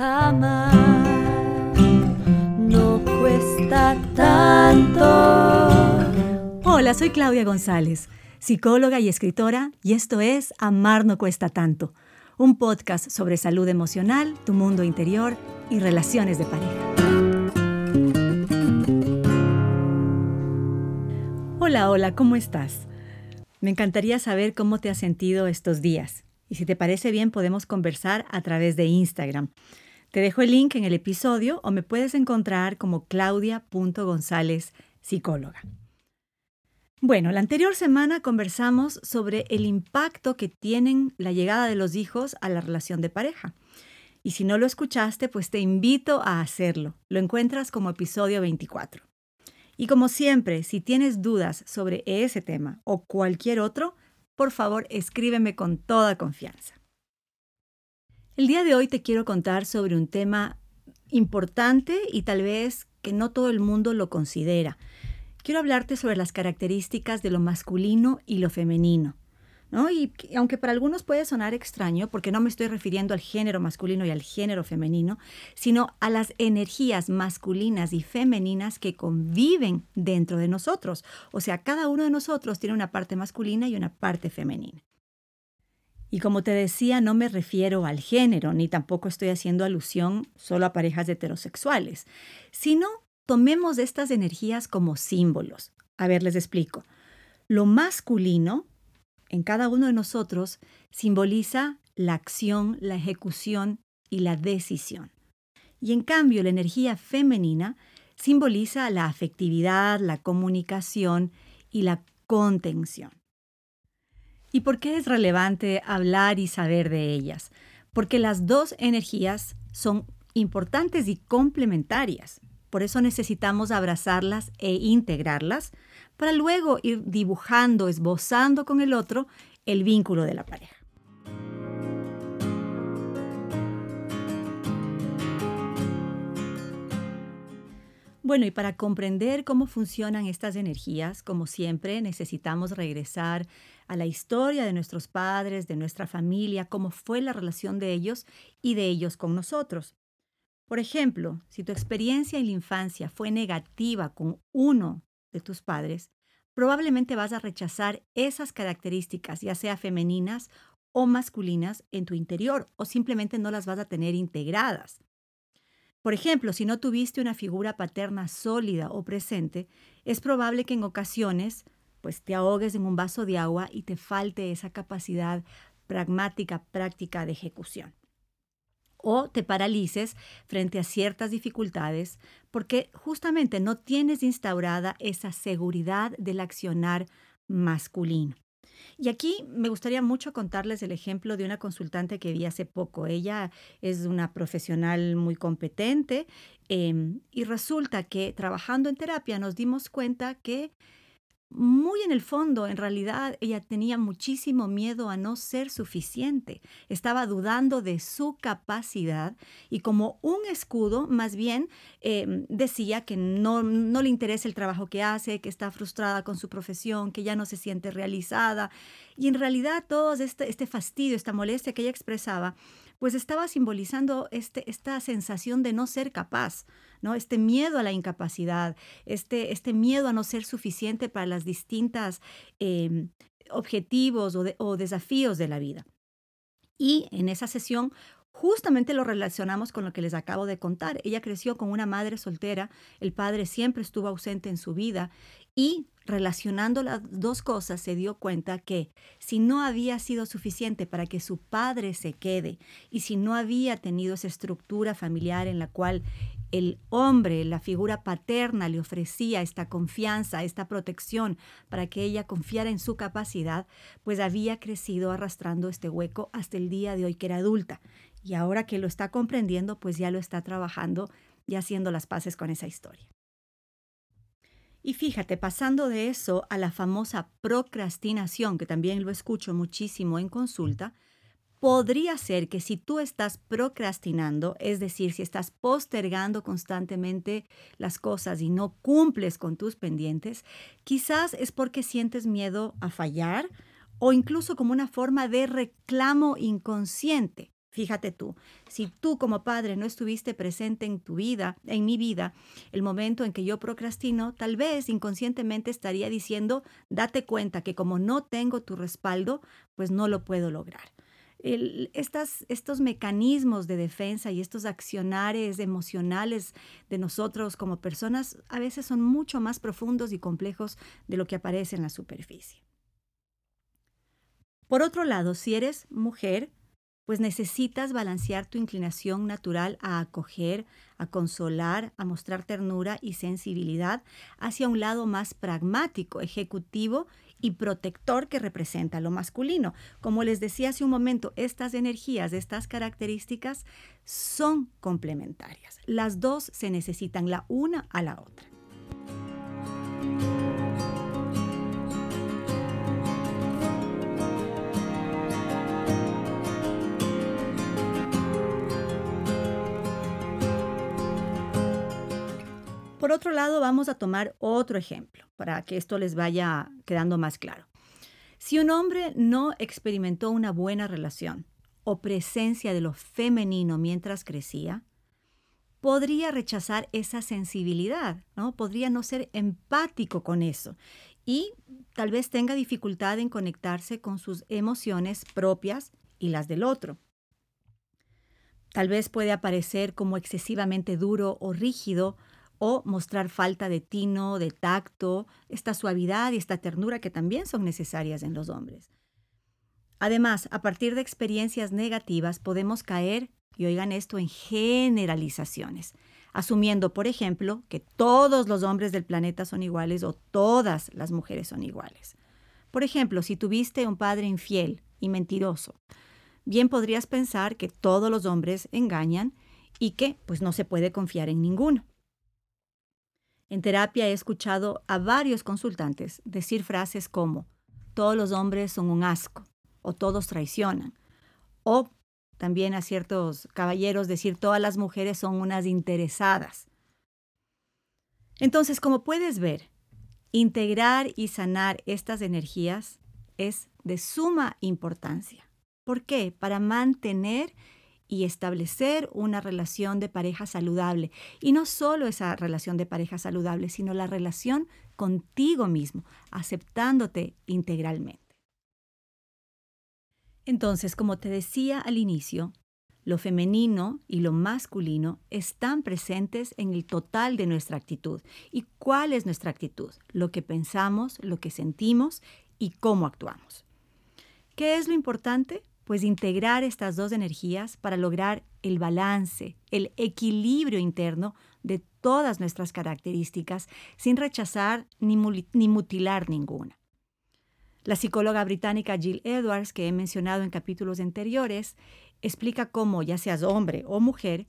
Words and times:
Amar 0.00 0.72
no 2.56 3.02
cuesta 3.04 4.00
tanto. 4.14 5.02
Hola, 6.62 6.94
soy 6.94 7.10
Claudia 7.10 7.42
González, 7.42 8.08
psicóloga 8.38 9.00
y 9.00 9.08
escritora, 9.08 9.72
y 9.82 9.94
esto 9.94 10.20
es 10.20 10.54
Amar 10.58 11.04
no 11.04 11.18
cuesta 11.18 11.48
tanto, 11.48 11.94
un 12.36 12.58
podcast 12.58 13.10
sobre 13.10 13.36
salud 13.36 13.66
emocional, 13.66 14.34
tu 14.46 14.52
mundo 14.52 14.84
interior 14.84 15.36
y 15.68 15.80
relaciones 15.80 16.38
de 16.38 16.44
pareja. 16.44 16.94
Hola, 21.58 21.90
hola, 21.90 22.14
¿cómo 22.14 22.36
estás? 22.36 22.86
Me 23.60 23.70
encantaría 23.70 24.20
saber 24.20 24.54
cómo 24.54 24.78
te 24.78 24.90
has 24.90 24.98
sentido 24.98 25.48
estos 25.48 25.82
días. 25.82 26.24
Y 26.48 26.54
si 26.54 26.66
te 26.66 26.76
parece 26.76 27.10
bien, 27.10 27.32
podemos 27.32 27.66
conversar 27.66 28.26
a 28.30 28.42
través 28.42 28.76
de 28.76 28.84
Instagram. 28.84 29.50
Te 30.10 30.20
dejo 30.20 30.40
el 30.40 30.50
link 30.50 30.74
en 30.74 30.84
el 30.84 30.94
episodio 30.94 31.60
o 31.62 31.70
me 31.70 31.82
puedes 31.82 32.14
encontrar 32.14 32.78
como 32.78 33.04
claudia.gonzález, 33.06 34.72
psicóloga. 35.02 35.60
Bueno, 37.00 37.30
la 37.30 37.40
anterior 37.40 37.76
semana 37.76 38.20
conversamos 38.20 39.00
sobre 39.02 39.44
el 39.50 39.66
impacto 39.66 40.36
que 40.36 40.48
tienen 40.48 41.14
la 41.18 41.30
llegada 41.30 41.66
de 41.66 41.76
los 41.76 41.94
hijos 41.94 42.36
a 42.40 42.48
la 42.48 42.60
relación 42.60 43.00
de 43.00 43.10
pareja. 43.10 43.54
Y 44.22 44.32
si 44.32 44.44
no 44.44 44.58
lo 44.58 44.66
escuchaste, 44.66 45.28
pues 45.28 45.50
te 45.50 45.60
invito 45.60 46.22
a 46.22 46.40
hacerlo. 46.40 46.94
Lo 47.08 47.20
encuentras 47.20 47.70
como 47.70 47.90
episodio 47.90 48.40
24. 48.40 49.04
Y 49.76 49.86
como 49.86 50.08
siempre, 50.08 50.64
si 50.64 50.80
tienes 50.80 51.22
dudas 51.22 51.62
sobre 51.66 52.02
ese 52.06 52.40
tema 52.40 52.80
o 52.82 53.04
cualquier 53.04 53.60
otro, 53.60 53.94
por 54.34 54.50
favor 54.50 54.86
escríbeme 54.90 55.54
con 55.54 55.78
toda 55.78 56.18
confianza. 56.18 56.77
El 58.38 58.46
día 58.46 58.62
de 58.62 58.76
hoy 58.76 58.86
te 58.86 59.02
quiero 59.02 59.24
contar 59.24 59.66
sobre 59.66 59.96
un 59.96 60.06
tema 60.06 60.58
importante 61.10 61.98
y 62.12 62.22
tal 62.22 62.42
vez 62.42 62.86
que 63.02 63.12
no 63.12 63.32
todo 63.32 63.50
el 63.50 63.58
mundo 63.58 63.94
lo 63.94 64.10
considera. 64.10 64.78
Quiero 65.42 65.58
hablarte 65.58 65.96
sobre 65.96 66.14
las 66.14 66.30
características 66.30 67.20
de 67.20 67.32
lo 67.32 67.40
masculino 67.40 68.20
y 68.26 68.38
lo 68.38 68.48
femenino. 68.48 69.16
¿no? 69.72 69.90
Y 69.90 70.12
aunque 70.36 70.56
para 70.56 70.72
algunos 70.72 71.02
puede 71.02 71.24
sonar 71.24 71.52
extraño, 71.52 72.10
porque 72.10 72.30
no 72.30 72.40
me 72.40 72.48
estoy 72.48 72.68
refiriendo 72.68 73.12
al 73.12 73.18
género 73.18 73.58
masculino 73.58 74.06
y 74.06 74.10
al 74.10 74.22
género 74.22 74.62
femenino, 74.62 75.18
sino 75.56 75.96
a 75.98 76.08
las 76.08 76.32
energías 76.38 77.10
masculinas 77.10 77.92
y 77.92 78.04
femeninas 78.04 78.78
que 78.78 78.94
conviven 78.94 79.84
dentro 79.96 80.36
de 80.36 80.46
nosotros. 80.46 81.04
O 81.32 81.40
sea, 81.40 81.64
cada 81.64 81.88
uno 81.88 82.04
de 82.04 82.10
nosotros 82.10 82.60
tiene 82.60 82.74
una 82.74 82.92
parte 82.92 83.16
masculina 83.16 83.66
y 83.66 83.74
una 83.74 83.92
parte 83.92 84.30
femenina. 84.30 84.84
Y 86.10 86.20
como 86.20 86.42
te 86.42 86.52
decía, 86.52 87.00
no 87.00 87.14
me 87.14 87.28
refiero 87.28 87.84
al 87.84 88.00
género, 88.00 88.54
ni 88.54 88.68
tampoco 88.68 89.08
estoy 89.08 89.28
haciendo 89.28 89.64
alusión 89.64 90.26
solo 90.36 90.66
a 90.66 90.72
parejas 90.72 91.08
heterosexuales, 91.08 92.06
sino 92.50 92.86
tomemos 93.26 93.78
estas 93.78 94.10
energías 94.10 94.68
como 94.68 94.96
símbolos. 94.96 95.72
A 95.98 96.08
ver, 96.08 96.22
les 96.22 96.34
explico. 96.34 96.84
Lo 97.46 97.66
masculino 97.66 98.66
en 99.28 99.42
cada 99.42 99.68
uno 99.68 99.86
de 99.86 99.92
nosotros 99.92 100.58
simboliza 100.90 101.78
la 101.94 102.14
acción, 102.14 102.78
la 102.80 102.94
ejecución 102.94 103.80
y 104.08 104.20
la 104.20 104.36
decisión. 104.36 105.10
Y 105.80 105.92
en 105.92 106.02
cambio, 106.02 106.42
la 106.42 106.48
energía 106.48 106.96
femenina 106.96 107.76
simboliza 108.16 108.88
la 108.90 109.04
afectividad, 109.04 110.00
la 110.00 110.18
comunicación 110.18 111.32
y 111.70 111.82
la 111.82 112.02
contención. 112.26 113.17
¿Y 114.50 114.60
por 114.60 114.78
qué 114.78 114.96
es 114.96 115.06
relevante 115.06 115.82
hablar 115.86 116.38
y 116.38 116.46
saber 116.46 116.88
de 116.88 117.12
ellas? 117.12 117.50
Porque 117.92 118.18
las 118.18 118.46
dos 118.46 118.74
energías 118.78 119.56
son 119.72 120.06
importantes 120.34 121.08
y 121.08 121.16
complementarias. 121.16 122.40
Por 122.70 122.82
eso 122.82 123.00
necesitamos 123.00 123.70
abrazarlas 123.70 124.50
e 124.58 124.72
integrarlas 124.72 125.72
para 126.16 126.32
luego 126.32 126.78
ir 126.82 127.02
dibujando, 127.04 127.88
esbozando 127.88 128.64
con 128.64 128.80
el 128.80 128.92
otro 128.94 129.26
el 129.66 129.84
vínculo 129.84 130.24
de 130.24 130.34
la 130.34 130.44
pareja. 130.44 130.76
Bueno, 138.22 138.44
y 138.44 138.50
para 138.50 138.76
comprender 138.76 139.44
cómo 139.44 139.66
funcionan 139.66 140.26
estas 140.26 140.54
energías, 140.54 141.22
como 141.22 141.46
siempre, 141.46 142.02
necesitamos 142.02 142.72
regresar 142.72 143.46
a 143.88 143.96
la 143.96 144.06
historia 144.06 144.64
de 144.64 144.72
nuestros 144.72 145.08
padres, 145.08 145.66
de 145.66 145.76
nuestra 145.76 146.06
familia, 146.06 146.66
cómo 146.66 146.90
fue 146.90 147.20
la 147.20 147.32
relación 147.32 147.78
de 147.78 147.92
ellos 147.92 148.26
y 148.62 148.74
de 148.74 148.86
ellos 148.86 149.16
con 149.16 149.34
nosotros. 149.34 149.96
Por 150.66 150.78
ejemplo, 150.78 151.40
si 151.48 151.64
tu 151.64 151.72
experiencia 151.72 152.38
en 152.38 152.46
la 152.46 152.52
infancia 152.52 153.08
fue 153.08 153.30
negativa 153.30 154.14
con 154.14 154.40
uno 154.52 155.02
de 155.32 155.40
tus 155.40 155.62
padres, 155.62 156.10
probablemente 156.52 157.16
vas 157.16 157.32
a 157.32 157.38
rechazar 157.38 158.02
esas 158.14 158.52
características, 158.52 159.40
ya 159.40 159.54
sea 159.54 159.76
femeninas 159.76 160.50
o 160.92 161.06
masculinas, 161.06 161.84
en 161.90 162.04
tu 162.04 162.14
interior 162.14 162.70
o 162.76 162.84
simplemente 162.84 163.38
no 163.38 163.50
las 163.50 163.64
vas 163.64 163.78
a 163.78 163.86
tener 163.86 164.14
integradas. 164.14 165.00
Por 166.02 166.14
ejemplo, 166.14 166.52
si 166.52 166.64
no 166.64 166.78
tuviste 166.78 167.20
una 167.20 167.34
figura 167.34 167.76
paterna 167.76 168.28
sólida 168.28 168.90
o 168.90 169.04
presente, 169.04 169.68
es 170.04 170.20
probable 170.20 170.64
que 170.64 170.74
en 170.74 170.84
ocasiones 170.84 171.64
pues 172.00 172.22
te 172.22 172.34
ahogues 172.34 172.74
en 172.74 172.86
un 172.86 172.96
vaso 172.96 173.26
de 173.26 173.38
agua 173.38 173.68
y 173.72 173.82
te 173.82 173.96
falte 173.96 174.50
esa 174.52 174.70
capacidad 174.70 175.44
pragmática, 175.86 176.64
práctica 176.70 177.26
de 177.26 177.32
ejecución. 177.32 177.94
O 178.96 179.30
te 179.30 179.42
paralices 179.42 180.16
frente 180.46 180.78
a 180.78 180.84
ciertas 180.84 181.30
dificultades 181.30 182.18
porque 182.50 182.90
justamente 182.92 183.60
no 183.60 183.78
tienes 183.78 184.22
instaurada 184.22 184.96
esa 184.98 185.32
seguridad 185.32 186.12
del 186.18 186.40
accionar 186.40 187.06
masculino. 187.46 188.34
Y 188.96 189.08
aquí 189.08 189.44
me 189.48 189.68
gustaría 189.68 190.02
mucho 190.02 190.32
contarles 190.32 190.82
el 190.82 190.92
ejemplo 190.92 191.36
de 191.36 191.44
una 191.44 191.58
consultante 191.58 192.18
que 192.18 192.32
vi 192.32 192.44
hace 192.44 192.64
poco. 192.64 193.06
Ella 193.06 193.50
es 193.80 194.06
una 194.06 194.32
profesional 194.32 195.16
muy 195.16 195.36
competente 195.36 196.26
em, 196.68 197.20
y 197.30 197.44
resulta 197.44 198.04
que 198.04 198.32
trabajando 198.32 198.88
en 198.88 198.96
terapia 198.96 199.38
nos 199.38 199.54
dimos 199.54 199.88
cuenta 199.88 200.34
que 200.34 200.72
muy 201.50 202.02
en 202.02 202.12
el 202.12 202.20
fondo, 202.20 202.66
en 202.66 202.76
realidad, 202.76 203.38
ella 203.40 203.60
tenía 203.60 203.96
muchísimo 203.96 204.68
miedo 204.68 205.08
a 205.08 205.16
no 205.16 205.34
ser 205.34 205.70
suficiente. 205.70 206.60
Estaba 206.90 207.26
dudando 207.26 207.80
de 207.80 208.00
su 208.00 208.36
capacidad 208.38 209.34
y 209.70 209.80
como 209.80 210.18
un 210.20 210.40
escudo, 210.50 211.06
más 211.06 211.36
bien, 211.36 211.68
em, 212.00 212.44
decía 212.48 213.06
que 213.06 213.16
no, 213.16 213.62
no 213.62 214.02
le 214.02 214.10
interesa 214.10 214.46
el 214.46 214.54
trabajo 214.54 214.86
que 214.86 215.02
hace, 215.02 215.40
que 215.40 215.48
está 215.48 215.70
frustrada 215.70 216.22
con 216.22 216.36
su 216.36 216.50
profesión, 216.50 217.12
que 217.12 217.22
ya 217.22 217.34
no 217.34 217.46
se 217.46 217.56
siente 217.56 217.90
realizada. 217.90 218.70
Y 219.16 219.28
en 219.28 219.34
realidad 219.34 219.84
todo 219.88 220.12
este, 220.12 220.50
este 220.50 220.66
fastidio, 220.66 221.16
esta 221.16 221.32
molestia 221.32 221.72
que 221.72 221.82
ella 221.82 221.90
expresaba, 221.90 222.56
pues 222.98 223.14
estaba 223.14 223.48
simbolizando 223.48 224.28
este, 224.32 224.68
esta 224.68 225.00
sensación 225.00 225.62
de 225.62 225.72
no 225.72 225.86
ser 225.86 226.12
capaz, 226.12 226.66
¿no? 227.00 227.14
Este 227.14 227.38
miedo 227.38 227.78
a 227.78 227.82
la 227.82 227.92
incapacidad, 227.92 228.76
este, 229.06 229.52
este 229.52 229.72
miedo 229.72 230.08
a 230.08 230.12
no 230.12 230.24
ser 230.24 230.44
suficiente 230.44 231.08
para 231.08 231.26
los 231.26 231.44
distintos 231.44 232.20
em, 232.58 233.10
objetivos 233.50 234.34
o, 234.36 234.44
o 234.58 234.76
desafíos 234.76 235.38
de 235.38 235.48
la 235.48 235.58
vida. 235.58 235.86
Y 236.78 237.08
en 237.10 237.28
esa 237.28 237.46
sesión 237.46 237.92
justamente 238.38 238.94
lo 238.94 239.02
relacionamos 239.02 239.72
con 239.72 239.84
lo 239.84 239.92
que 239.92 240.00
les 240.00 240.14
acabo 240.14 240.46
de 240.46 240.60
contar. 240.60 241.00
Ella 241.02 241.20
creció 241.20 241.56
con 241.56 241.70
una 241.70 241.86
madre 241.86 242.18
soltera, 242.18 242.70
el 243.00 243.12
padre 243.12 243.46
siempre 243.46 243.82
estuvo 243.82 244.06
ausente 244.06 244.48
en 244.48 244.56
su 244.56 244.74
vida 244.74 245.10
y 245.56 245.88
relacionando 246.06 246.84
las 246.84 247.02
dos 247.10 247.42
cosas 247.42 247.80
se 247.80 247.96
dio 247.96 248.14
cuenta 248.14 248.60
que 248.60 248.92
si 249.18 249.40
no 249.40 249.60
había 249.60 249.98
sido 249.98 250.24
suficiente 250.24 250.86
para 250.86 251.06
que 251.06 251.18
su 251.18 251.38
padre 251.38 251.94
se 251.94 252.12
quede 252.12 252.60
y 252.90 253.00
si 253.00 253.16
no 253.16 253.34
había 253.34 253.76
tenido 253.76 254.14
esa 254.14 254.28
estructura 254.28 254.94
familiar 254.94 255.48
en 255.48 255.58
la 255.58 255.66
cual 255.66 256.04
el 256.50 256.78
hombre, 256.88 257.44
la 257.44 257.60
figura 257.60 258.02
paterna, 258.02 258.68
le 258.68 258.80
ofrecía 258.80 259.42
esta 259.42 259.68
confianza, 259.68 260.44
esta 260.44 260.68
protección 260.68 261.38
para 261.68 261.86
que 261.86 262.02
ella 262.02 262.26
confiara 262.26 262.70
en 262.70 262.78
su 262.78 262.96
capacidad, 262.96 263.66
pues 264.02 264.20
había 264.20 264.58
crecido 264.58 265.12
arrastrando 265.12 265.68
este 265.68 265.88
hueco 265.88 266.30
hasta 266.32 266.56
el 266.56 266.68
día 266.68 266.96
de 266.96 267.04
hoy 267.04 267.14
que 267.14 267.26
era 267.26 267.36
adulta. 267.36 267.80
Y 268.22 268.34
ahora 268.34 268.66
que 268.66 268.78
lo 268.78 268.86
está 268.86 269.10
comprendiendo, 269.10 269.78
pues 269.78 269.98
ya 269.98 270.10
lo 270.10 270.18
está 270.18 270.42
trabajando 270.42 271.10
y 271.46 271.56
haciendo 271.56 271.90
las 271.90 272.06
paces 272.06 272.36
con 272.36 272.50
esa 272.50 272.66
historia. 272.66 273.08
Y 274.82 274.94
fíjate, 274.94 275.36
pasando 275.36 275.88
de 275.88 276.08
eso 276.08 276.46
a 276.50 276.56
la 276.56 276.70
famosa 276.70 277.30
procrastinación, 277.40 278.58
que 278.58 278.66
también 278.66 279.02
lo 279.02 279.10
escucho 279.10 279.52
muchísimo 279.52 280.18
en 280.18 280.28
consulta, 280.28 280.94
podría 281.60 282.16
ser 282.18 282.48
que 282.48 282.60
si 282.60 282.76
tú 282.76 282.98
estás 283.00 283.38
procrastinando, 283.38 284.56
es 284.60 284.80
decir, 284.80 285.12
si 285.12 285.22
estás 285.22 285.50
postergando 285.50 286.42
constantemente 286.42 287.46
las 287.76 287.98
cosas 287.98 288.40
y 288.40 288.50
no 288.50 288.74
cumples 288.82 289.38
con 289.38 289.56
tus 289.56 289.76
pendientes, 289.76 290.44
quizás 290.84 291.34
es 291.34 291.52
porque 291.52 291.82
sientes 291.82 292.26
miedo 292.26 292.74
a 292.80 292.90
fallar 292.90 293.48
o 293.98 294.12
incluso 294.12 294.56
como 294.56 294.72
una 294.72 294.86
forma 294.86 295.28
de 295.28 295.46
reclamo 295.46 296.36
inconsciente. 296.36 297.50
Fíjate 297.70 298.12
tú, 298.12 298.34
si 298.68 298.88
tú 298.88 299.18
como 299.18 299.44
padre 299.44 299.76
no 299.76 299.84
estuviste 299.84 300.34
presente 300.34 300.86
en 300.86 301.00
tu 301.00 301.16
vida, 301.16 301.56
en 301.64 301.84
mi 301.84 301.96
vida, 301.96 302.32
el 302.72 302.82
momento 302.82 303.24
en 303.24 303.32
que 303.32 303.44
yo 303.44 303.58
procrastino, 303.58 304.34
tal 304.34 304.56
vez 304.56 304.88
inconscientemente 304.88 305.70
estaría 305.70 306.08
diciendo, 306.08 306.62
date 306.88 307.24
cuenta 307.24 307.62
que 307.62 307.74
como 307.74 307.98
no 307.98 308.24
tengo 308.24 308.62
tu 308.62 308.74
respaldo, 308.74 309.42
pues 309.76 309.90
no 309.90 310.08
lo 310.08 310.24
puedo 310.24 310.50
lograr. 310.50 310.97
Estos 311.40 312.80
mecanismos 312.80 313.66
de 313.66 313.76
defensa 313.76 314.32
y 314.32 314.40
estos 314.40 314.64
accionares 314.64 315.58
emocionales 315.58 316.54
de 316.90 316.98
nosotros 316.98 317.56
como 317.56 317.80
personas 317.80 318.38
a 318.48 318.58
veces 318.58 318.86
son 318.86 319.00
mucho 319.00 319.40
más 319.40 319.60
profundos 319.60 320.12
y 320.12 320.18
complejos 320.18 320.78
de 321.06 321.16
lo 321.16 321.26
que 321.26 321.36
aparece 321.36 321.76
en 321.76 321.82
la 321.82 321.90
superficie. 321.90 322.62
Por 324.66 324.82
otro 324.82 325.04
lado, 325.04 325.34
si 325.34 325.54
eres 325.54 325.86
mujer, 325.90 326.50
pues 327.06 327.20
necesitas 327.20 327.94
balancear 327.94 328.44
tu 328.44 328.58
inclinación 328.58 329.26
natural 329.26 329.78
a 329.80 329.98
acoger, 329.98 330.66
a 330.98 331.06
consolar, 331.06 331.94
a 331.96 332.04
mostrar 332.04 332.44
ternura 332.44 332.98
y 333.00 333.14
sensibilidad 333.14 334.02
hacia 334.38 334.68
un 334.68 334.78
lado 334.78 335.06
más 335.06 335.32
pragmático, 335.32 336.20
ejecutivo 336.20 337.06
y 337.40 337.52
protector 337.52 338.28
que 338.28 338.38
representa 338.38 339.00
lo 339.00 339.10
masculino. 339.10 339.74
Como 340.00 340.24
les 340.24 340.40
decía 340.40 340.70
hace 340.70 340.84
un 340.84 340.90
momento, 340.90 341.32
estas 341.36 341.74
energías, 341.74 342.32
estas 342.32 342.68
características 342.68 343.64
son 344.04 344.70
complementarias. 344.80 345.78
Las 345.86 346.20
dos 346.20 346.50
se 346.54 346.70
necesitan 346.70 347.30
la 347.30 347.44
una 347.48 347.86
a 347.90 348.02
la 348.02 348.20
otra. 348.20 348.57
Por 363.08 363.14
otro 363.14 363.32
lado, 363.32 363.58
vamos 363.58 363.88
a 363.88 363.94
tomar 363.94 364.36
otro 364.38 364.76
ejemplo 364.76 365.24
para 365.36 365.62
que 365.62 365.78
esto 365.78 365.96
les 365.96 366.14
vaya 366.14 366.70
quedando 366.84 367.16
más 367.16 367.38
claro. 367.38 367.66
Si 368.36 368.58
un 368.58 368.68
hombre 368.68 369.14
no 369.16 369.54
experimentó 369.58 370.28
una 370.30 370.52
buena 370.52 370.86
relación 370.86 371.46
o 371.84 372.02
presencia 372.02 372.74
de 372.74 372.82
lo 372.82 372.92
femenino 372.92 373.78
mientras 373.78 374.24
crecía, 374.24 374.84
podría 375.80 376.32
rechazar 376.32 376.90
esa 376.92 377.22
sensibilidad, 377.22 378.24
¿no? 378.36 378.54
Podría 378.54 378.90
no 378.90 379.02
ser 379.02 379.30
empático 379.32 380.22
con 380.22 380.42
eso 380.42 380.76
y 381.24 381.52
tal 381.94 382.10
vez 382.10 382.28
tenga 382.28 382.54
dificultad 382.54 383.20
en 383.20 383.30
conectarse 383.30 384.02
con 384.02 384.18
sus 384.18 384.44
emociones 384.50 385.24
propias 385.32 385.92
y 386.18 386.28
las 386.28 386.46
del 386.46 386.62
otro. 386.62 386.98
Tal 388.74 388.88
vez 388.88 389.08
puede 389.08 389.32
aparecer 389.32 389.94
como 389.94 390.18
excesivamente 390.18 390.98
duro 390.98 391.38
o 391.40 391.54
rígido 391.54 392.18
o 392.58 392.82
mostrar 392.84 393.28
falta 393.28 393.68
de 393.68 393.80
tino, 393.80 394.38
de 394.38 394.50
tacto, 394.50 395.26
esta 395.48 395.74
suavidad 395.74 396.32
y 396.32 396.36
esta 396.36 396.58
ternura 396.58 397.00
que 397.00 397.10
también 397.10 397.46
son 397.46 397.64
necesarias 397.64 398.22
en 398.22 398.34
los 398.34 398.48
hombres. 398.48 398.90
Además, 399.98 400.48
a 400.52 400.62
partir 400.62 400.94
de 400.94 401.00
experiencias 401.00 401.72
negativas 401.72 402.38
podemos 402.38 402.82
caer, 402.82 403.30
y 403.56 403.66
oigan 403.66 403.90
esto, 403.90 404.18
en 404.18 404.28
generalizaciones, 404.28 405.94
asumiendo, 406.32 406.94
por 406.94 407.06
ejemplo, 407.06 407.64
que 407.68 407.80
todos 407.80 408.48
los 408.48 408.62
hombres 408.62 408.92
del 408.92 409.04
planeta 409.04 409.44
son 409.44 409.62
iguales 409.62 410.04
o 410.04 410.12
todas 410.12 410.90
las 410.94 411.10
mujeres 411.10 411.48
son 411.48 411.62
iguales. 411.62 412.16
Por 412.70 412.84
ejemplo, 412.84 413.22
si 413.22 413.36
tuviste 413.36 413.86
un 413.86 413.96
padre 413.96 414.26
infiel 414.26 414.82
y 415.00 415.08
mentiroso, 415.08 415.74
bien 416.44 416.68
podrías 416.68 417.06
pensar 417.06 417.56
que 417.56 417.68
todos 417.68 418.10
los 418.10 418.24
hombres 418.24 418.68
engañan 418.72 419.34
y 419.78 419.92
que 419.92 420.16
pues 420.26 420.42
no 420.42 420.52
se 420.52 420.64
puede 420.64 420.92
confiar 420.92 421.28
en 421.28 421.42
ninguno. 421.42 421.84
En 423.50 423.62
terapia 423.62 424.06
he 424.06 424.12
escuchado 424.12 424.82
a 424.86 424.98
varios 424.98 425.42
consultantes 425.42 426.20
decir 426.24 426.64
frases 426.64 427.08
como 427.08 427.46
todos 427.94 428.16
los 428.16 428.32
hombres 428.32 428.72
son 428.72 428.90
un 428.90 429.02
asco 429.02 429.44
o 429.82 429.92
todos 429.92 430.26
traicionan 430.26 430.94
o 431.62 431.90
también 432.36 432.74
a 432.74 432.82
ciertos 432.82 433.48
caballeros 433.52 434.06
decir 434.06 434.36
todas 434.36 434.60
las 434.60 434.76
mujeres 434.76 435.18
son 435.18 435.36
unas 435.36 435.66
interesadas. 435.66 436.68
Entonces, 438.38 438.80
como 438.80 439.02
puedes 439.02 439.40
ver, 439.40 439.68
integrar 440.30 441.08
y 441.16 441.28
sanar 441.28 441.82
estas 441.86 442.22
energías 442.22 443.00
es 443.36 443.68
de 443.82 443.98
suma 443.98 444.56
importancia. 444.60 445.48
¿Por 445.84 446.04
qué? 446.04 446.30
Para 446.30 446.60
mantener 446.60 447.54
y 448.08 448.24
establecer 448.24 449.08
una 449.12 449.40
relación 449.40 450.00
de 450.00 450.08
pareja 450.08 450.46
saludable. 450.46 451.12
Y 451.40 451.52
no 451.52 451.66
solo 451.66 452.06
esa 452.06 452.34
relación 452.34 452.76
de 452.76 452.86
pareja 452.86 453.18
saludable, 453.18 453.68
sino 453.68 453.94
la 453.94 454.06
relación 454.06 454.66
contigo 454.96 455.68
mismo, 455.68 456.04
aceptándote 456.30 457.36
integralmente. 457.46 458.36
Entonces, 460.46 460.96
como 460.96 461.18
te 461.18 461.28
decía 461.28 461.78
al 461.78 461.98
inicio, 461.98 462.54
lo 463.04 463.18
femenino 463.18 464.00
y 464.08 464.20
lo 464.20 464.32
masculino 464.32 465.18
están 465.30 465.82
presentes 465.82 466.54
en 466.56 466.72
el 466.72 466.84
total 466.84 467.36
de 467.36 467.46
nuestra 467.46 467.76
actitud. 467.76 468.20
¿Y 468.50 468.64
cuál 468.78 469.12
es 469.12 469.24
nuestra 469.24 469.50
actitud? 469.50 469.92
Lo 470.12 470.30
que 470.30 470.42
pensamos, 470.42 471.18
lo 471.22 471.38
que 471.38 471.50
sentimos 471.50 472.22
y 472.58 472.70
cómo 472.70 473.06
actuamos. 473.06 473.64
¿Qué 474.56 474.76
es 474.76 474.88
lo 474.88 474.94
importante? 474.94 475.62
Pues 475.88 476.04
integrar 476.04 476.64
estas 476.64 476.96
dos 476.96 477.12
energías 477.12 477.78
para 477.78 477.96
lograr 477.96 478.44
el 478.60 478.78
balance, 478.78 479.56
el 479.70 479.90
equilibrio 479.96 480.78
interno 480.78 481.34
de 481.62 481.78
todas 482.02 482.40
nuestras 482.40 482.74
características 482.74 483.70
sin 483.96 484.18
rechazar 484.18 484.86
ni, 485.00 485.16
mutilar 485.16 486.28
ninguna. 486.28 486.78
La 487.84 487.96
psicóloga 487.96 488.44
británica 488.44 488.98
Jill 488.98 489.22
Edwards, 489.24 489.72
que 489.72 489.88
he 489.88 489.92
mencionado 489.92 490.42
en 490.42 490.50
capítulos 490.50 491.00
anteriores, 491.00 491.74
explica 492.20 492.66
cómo, 492.66 493.02
ya 493.02 493.16
seas 493.16 493.42
hombre 493.42 493.84
o 493.86 493.98
mujer, 493.98 494.46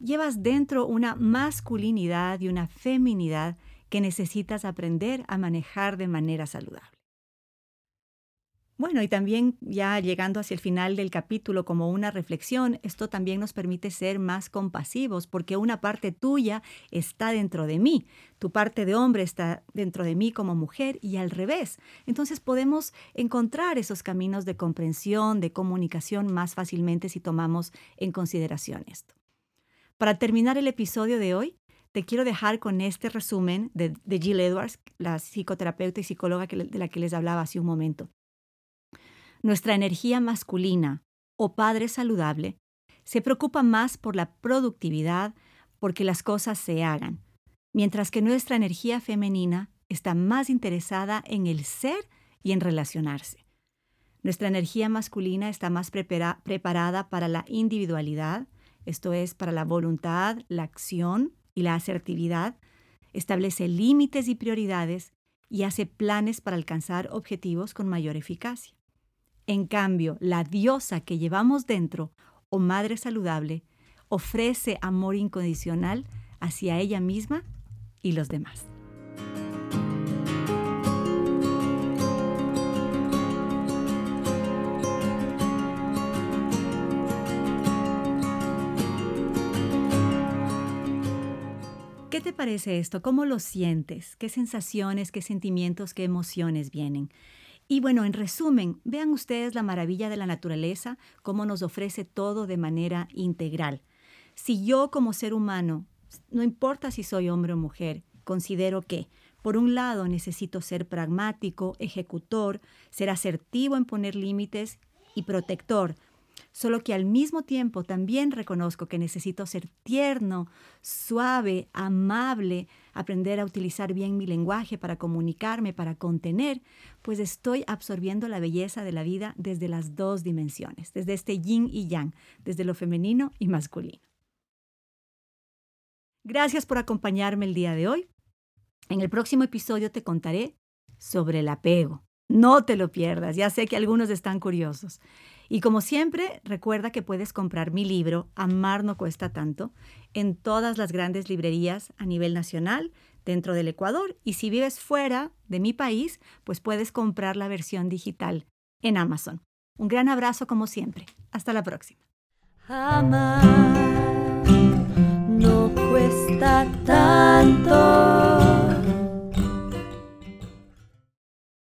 llevas 0.00 0.42
dentro 0.42 0.84
una 0.84 1.14
masculinidad 1.14 2.40
y 2.40 2.48
una 2.48 2.66
feminidad 2.66 3.56
que 3.88 4.02
necesitas 4.02 4.66
aprender 4.66 5.24
a 5.28 5.38
manejar 5.38 5.96
de 5.96 6.08
manera 6.08 6.44
saludable. 6.44 7.03
Bueno, 8.76 9.02
y 9.02 9.08
también 9.08 9.56
ya 9.60 10.00
llegando 10.00 10.40
hacia 10.40 10.54
el 10.54 10.60
final 10.60 10.96
del 10.96 11.08
capítulo 11.08 11.64
como 11.64 11.90
una 11.90 12.10
reflexión, 12.10 12.80
esto 12.82 13.08
también 13.08 13.38
nos 13.38 13.52
permite 13.52 13.92
ser 13.92 14.18
más 14.18 14.50
compasivos 14.50 15.28
porque 15.28 15.56
una 15.56 15.80
parte 15.80 16.10
tuya 16.10 16.60
está 16.90 17.30
dentro 17.30 17.68
de 17.68 17.78
mí, 17.78 18.04
tu 18.40 18.50
parte 18.50 18.84
de 18.84 18.96
hombre 18.96 19.22
está 19.22 19.62
dentro 19.74 20.02
de 20.02 20.16
mí 20.16 20.32
como 20.32 20.56
mujer 20.56 20.98
y 21.02 21.18
al 21.18 21.30
revés. 21.30 21.78
Entonces 22.06 22.40
podemos 22.40 22.92
encontrar 23.14 23.78
esos 23.78 24.02
caminos 24.02 24.44
de 24.44 24.56
comprensión, 24.56 25.40
de 25.40 25.52
comunicación 25.52 26.32
más 26.32 26.56
fácilmente 26.56 27.08
si 27.08 27.20
tomamos 27.20 27.72
en 27.96 28.10
consideración 28.10 28.84
esto. 28.88 29.14
Para 29.98 30.18
terminar 30.18 30.58
el 30.58 30.66
episodio 30.66 31.20
de 31.20 31.36
hoy, 31.36 31.56
te 31.92 32.04
quiero 32.04 32.24
dejar 32.24 32.58
con 32.58 32.80
este 32.80 33.08
resumen 33.08 33.70
de, 33.72 33.94
Jill 34.20 34.40
Edwards, 34.40 34.80
la 34.98 35.20
psicoterapeuta 35.20 36.00
y 36.00 36.02
psicóloga 36.02 36.48
de 36.48 36.78
la 36.78 36.88
que 36.88 36.98
les 36.98 37.14
hablaba 37.14 37.42
hace 37.42 37.60
un 37.60 37.66
momento. 37.66 38.10
Nuestra 39.44 39.74
energía 39.74 40.20
masculina 40.20 41.02
o 41.36 41.54
padre 41.54 41.88
saludable 41.88 42.56
se 43.04 43.20
preocupa 43.20 43.62
más 43.62 43.98
por 43.98 44.16
la 44.16 44.36
productividad, 44.36 45.34
porque 45.78 46.02
las 46.02 46.22
cosas 46.22 46.58
se 46.58 46.82
hagan, 46.82 47.20
mientras 47.74 48.10
que 48.10 48.22
nuestra 48.22 48.56
energía 48.56 49.02
femenina 49.02 49.70
está 49.90 50.14
más 50.14 50.48
interesada 50.48 51.22
en 51.26 51.46
el 51.46 51.64
ser 51.64 52.08
y 52.42 52.52
en 52.52 52.60
relacionarse. 52.60 53.44
Nuestra 54.22 54.48
energía 54.48 54.88
masculina 54.88 55.50
está 55.50 55.68
más 55.68 55.90
preparada 55.90 57.10
para 57.10 57.28
la 57.28 57.44
individualidad, 57.46 58.48
esto 58.86 59.12
es, 59.12 59.34
para 59.34 59.52
la 59.52 59.66
voluntad, 59.66 60.38
la 60.48 60.62
acción 60.62 61.34
y 61.54 61.64
la 61.64 61.74
asertividad, 61.74 62.56
establece 63.12 63.68
límites 63.68 64.26
y 64.26 64.36
prioridades 64.36 65.12
y 65.50 65.64
hace 65.64 65.84
planes 65.84 66.40
para 66.40 66.56
alcanzar 66.56 67.10
objetivos 67.12 67.74
con 67.74 67.90
mayor 67.90 68.16
eficacia. 68.16 68.74
En 69.46 69.66
cambio, 69.66 70.16
la 70.20 70.42
diosa 70.42 71.00
que 71.00 71.18
llevamos 71.18 71.66
dentro, 71.66 72.12
o 72.48 72.58
madre 72.58 72.96
saludable, 72.96 73.62
ofrece 74.08 74.78
amor 74.80 75.16
incondicional 75.16 76.06
hacia 76.40 76.78
ella 76.78 77.00
misma 77.00 77.44
y 78.00 78.12
los 78.12 78.28
demás. 78.28 78.66
¿Qué 92.08 92.20
te 92.20 92.32
parece 92.32 92.78
esto? 92.78 93.02
¿Cómo 93.02 93.24
lo 93.26 93.40
sientes? 93.40 94.16
¿Qué 94.16 94.28
sensaciones, 94.28 95.10
qué 95.10 95.20
sentimientos, 95.20 95.92
qué 95.92 96.04
emociones 96.04 96.70
vienen? 96.70 97.10
Y 97.66 97.80
bueno, 97.80 98.04
en 98.04 98.12
resumen, 98.12 98.80
vean 98.84 99.10
ustedes 99.10 99.54
la 99.54 99.62
maravilla 99.62 100.08
de 100.08 100.16
la 100.16 100.26
naturaleza, 100.26 100.98
cómo 101.22 101.46
nos 101.46 101.62
ofrece 101.62 102.04
todo 102.04 102.46
de 102.46 102.58
manera 102.58 103.08
integral. 103.12 103.80
Si 104.34 104.64
yo 104.64 104.90
como 104.90 105.12
ser 105.12 105.32
humano, 105.32 105.86
no 106.30 106.42
importa 106.42 106.90
si 106.90 107.02
soy 107.02 107.30
hombre 107.30 107.54
o 107.54 107.56
mujer, 107.56 108.04
considero 108.24 108.82
que, 108.82 109.08
por 109.42 109.56
un 109.56 109.74
lado, 109.74 110.08
necesito 110.08 110.60
ser 110.60 110.88
pragmático, 110.88 111.74
ejecutor, 111.78 112.60
ser 112.90 113.10
asertivo 113.10 113.76
en 113.76 113.84
poner 113.84 114.14
límites 114.14 114.78
y 115.14 115.22
protector, 115.22 115.94
solo 116.52 116.82
que 116.82 116.94
al 116.94 117.04
mismo 117.04 117.42
tiempo 117.42 117.82
también 117.82 118.30
reconozco 118.30 118.86
que 118.86 118.98
necesito 118.98 119.46
ser 119.46 119.68
tierno, 119.82 120.48
suave, 120.80 121.68
amable, 121.72 122.68
aprender 122.94 123.40
a 123.40 123.44
utilizar 123.44 123.92
bien 123.92 124.16
mi 124.16 124.26
lenguaje 124.26 124.78
para 124.78 124.96
comunicarme, 124.96 125.72
para 125.72 125.96
contener, 125.96 126.62
pues 127.02 127.18
estoy 127.18 127.64
absorbiendo 127.66 128.28
la 128.28 128.40
belleza 128.40 128.84
de 128.84 128.92
la 128.92 129.02
vida 129.02 129.34
desde 129.36 129.68
las 129.68 129.96
dos 129.96 130.22
dimensiones, 130.22 130.92
desde 130.92 131.12
este 131.12 131.40
yin 131.40 131.68
y 131.70 131.88
yang, 131.88 132.14
desde 132.44 132.64
lo 132.64 132.74
femenino 132.74 133.32
y 133.38 133.48
masculino. 133.48 134.02
Gracias 136.24 136.64
por 136.64 136.78
acompañarme 136.78 137.44
el 137.44 137.52
día 137.52 137.74
de 137.74 137.86
hoy. 137.88 138.08
En 138.88 139.00
el 139.00 139.10
próximo 139.10 139.44
episodio 139.44 139.90
te 139.90 140.02
contaré 140.02 140.56
sobre 140.98 141.40
el 141.40 141.48
apego. 141.48 142.02
No 142.28 142.64
te 142.64 142.76
lo 142.76 142.90
pierdas, 142.90 143.36
ya 143.36 143.50
sé 143.50 143.66
que 143.66 143.76
algunos 143.76 144.08
están 144.08 144.40
curiosos. 144.40 145.00
Y 145.48 145.60
como 145.60 145.80
siempre, 145.80 146.40
recuerda 146.44 146.90
que 146.90 147.02
puedes 147.02 147.32
comprar 147.32 147.70
mi 147.70 147.84
libro, 147.84 148.28
Amar 148.34 148.84
no 148.84 148.96
cuesta 148.96 149.32
tanto, 149.32 149.72
en 150.12 150.36
todas 150.36 150.78
las 150.78 150.92
grandes 150.92 151.28
librerías 151.28 151.92
a 151.96 152.06
nivel 152.06 152.34
nacional, 152.34 152.92
dentro 153.24 153.54
del 153.54 153.68
Ecuador. 153.68 154.16
Y 154.24 154.34
si 154.34 154.50
vives 154.50 154.80
fuera 154.80 155.32
de 155.48 155.60
mi 155.60 155.72
país, 155.72 156.20
pues 156.44 156.60
puedes 156.60 156.92
comprar 156.92 157.36
la 157.36 157.48
versión 157.48 157.88
digital 157.88 158.46
en 158.82 158.96
Amazon. 158.98 159.42
Un 159.76 159.88
gran 159.88 160.08
abrazo 160.08 160.46
como 160.46 160.66
siempre. 160.66 161.06
Hasta 161.30 161.52
la 161.52 161.62
próxima. 161.62 162.00